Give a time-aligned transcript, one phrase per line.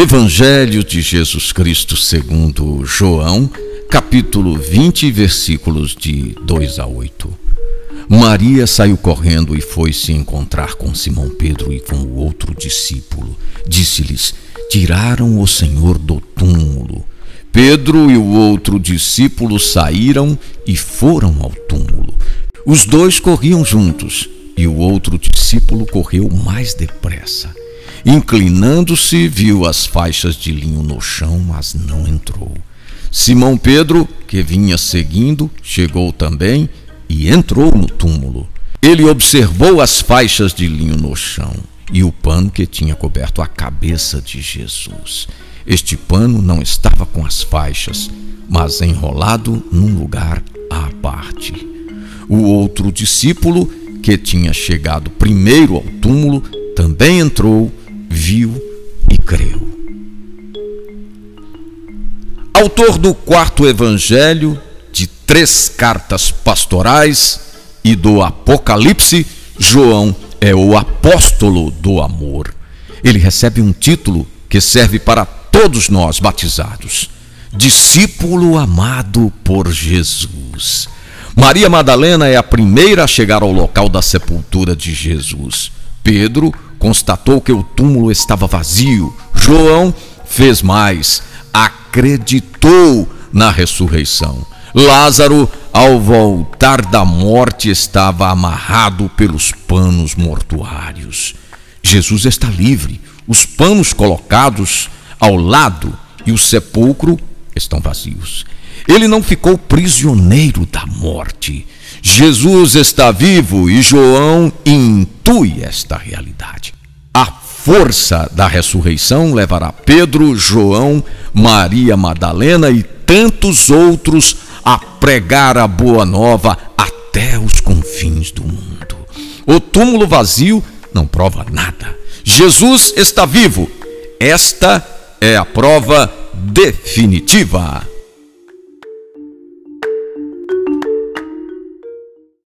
[0.00, 3.50] Evangelho de Jesus Cristo segundo João,
[3.90, 7.30] capítulo 20, versículos de 2 a 8.
[8.08, 13.36] Maria saiu correndo e foi se encontrar com Simão Pedro e com o outro discípulo.
[13.68, 14.32] Disse-lhes:
[14.70, 17.04] Tiraram o Senhor do túmulo.
[17.52, 20.36] Pedro e o outro discípulo saíram
[20.66, 22.14] e foram ao túmulo.
[22.64, 24.26] Os dois corriam juntos
[24.56, 27.59] e o outro discípulo correu mais depressa
[28.04, 32.54] Inclinando-se, viu as faixas de linho no chão, mas não entrou.
[33.10, 36.68] Simão Pedro, que vinha seguindo, chegou também
[37.08, 38.48] e entrou no túmulo.
[38.80, 41.52] Ele observou as faixas de linho no chão
[41.92, 45.26] e o pano que tinha coberto a cabeça de Jesus.
[45.66, 48.08] Este pano não estava com as faixas,
[48.48, 51.52] mas enrolado num lugar à parte.
[52.28, 53.66] O outro discípulo,
[54.02, 56.40] que tinha chegado primeiro ao túmulo,
[56.74, 57.70] também entrou
[58.10, 58.60] viu
[59.08, 59.70] e creu.
[62.52, 64.60] Autor do quarto evangelho,
[64.92, 67.40] de três cartas pastorais
[67.84, 69.26] e do Apocalipse,
[69.58, 72.52] João é o apóstolo do amor.
[73.04, 77.08] Ele recebe um título que serve para todos nós batizados:
[77.52, 80.88] discípulo amado por Jesus.
[81.36, 85.70] Maria Madalena é a primeira a chegar ao local da sepultura de Jesus.
[86.02, 89.14] Pedro constatou que o túmulo estava vazio.
[89.34, 94.44] João fez mais, acreditou na ressurreição.
[94.74, 101.34] Lázaro, ao voltar da morte, estava amarrado pelos panos mortuários.
[101.82, 107.18] Jesus está livre, os panos colocados ao lado e o sepulcro
[107.54, 108.46] estão vazios.
[108.88, 111.66] Ele não ficou prisioneiro da morte.
[112.02, 114.50] Jesus está vivo e João
[115.30, 116.74] intui esta realidade.
[117.14, 125.68] A força da ressurreição levará Pedro, João, Maria Madalena e tantos outros a pregar a
[125.68, 128.96] boa nova até os confins do mundo.
[129.46, 130.62] O túmulo vazio
[130.92, 131.96] não prova nada.
[132.24, 133.70] Jesus está vivo.
[134.18, 134.84] Esta
[135.20, 137.89] é a prova definitiva.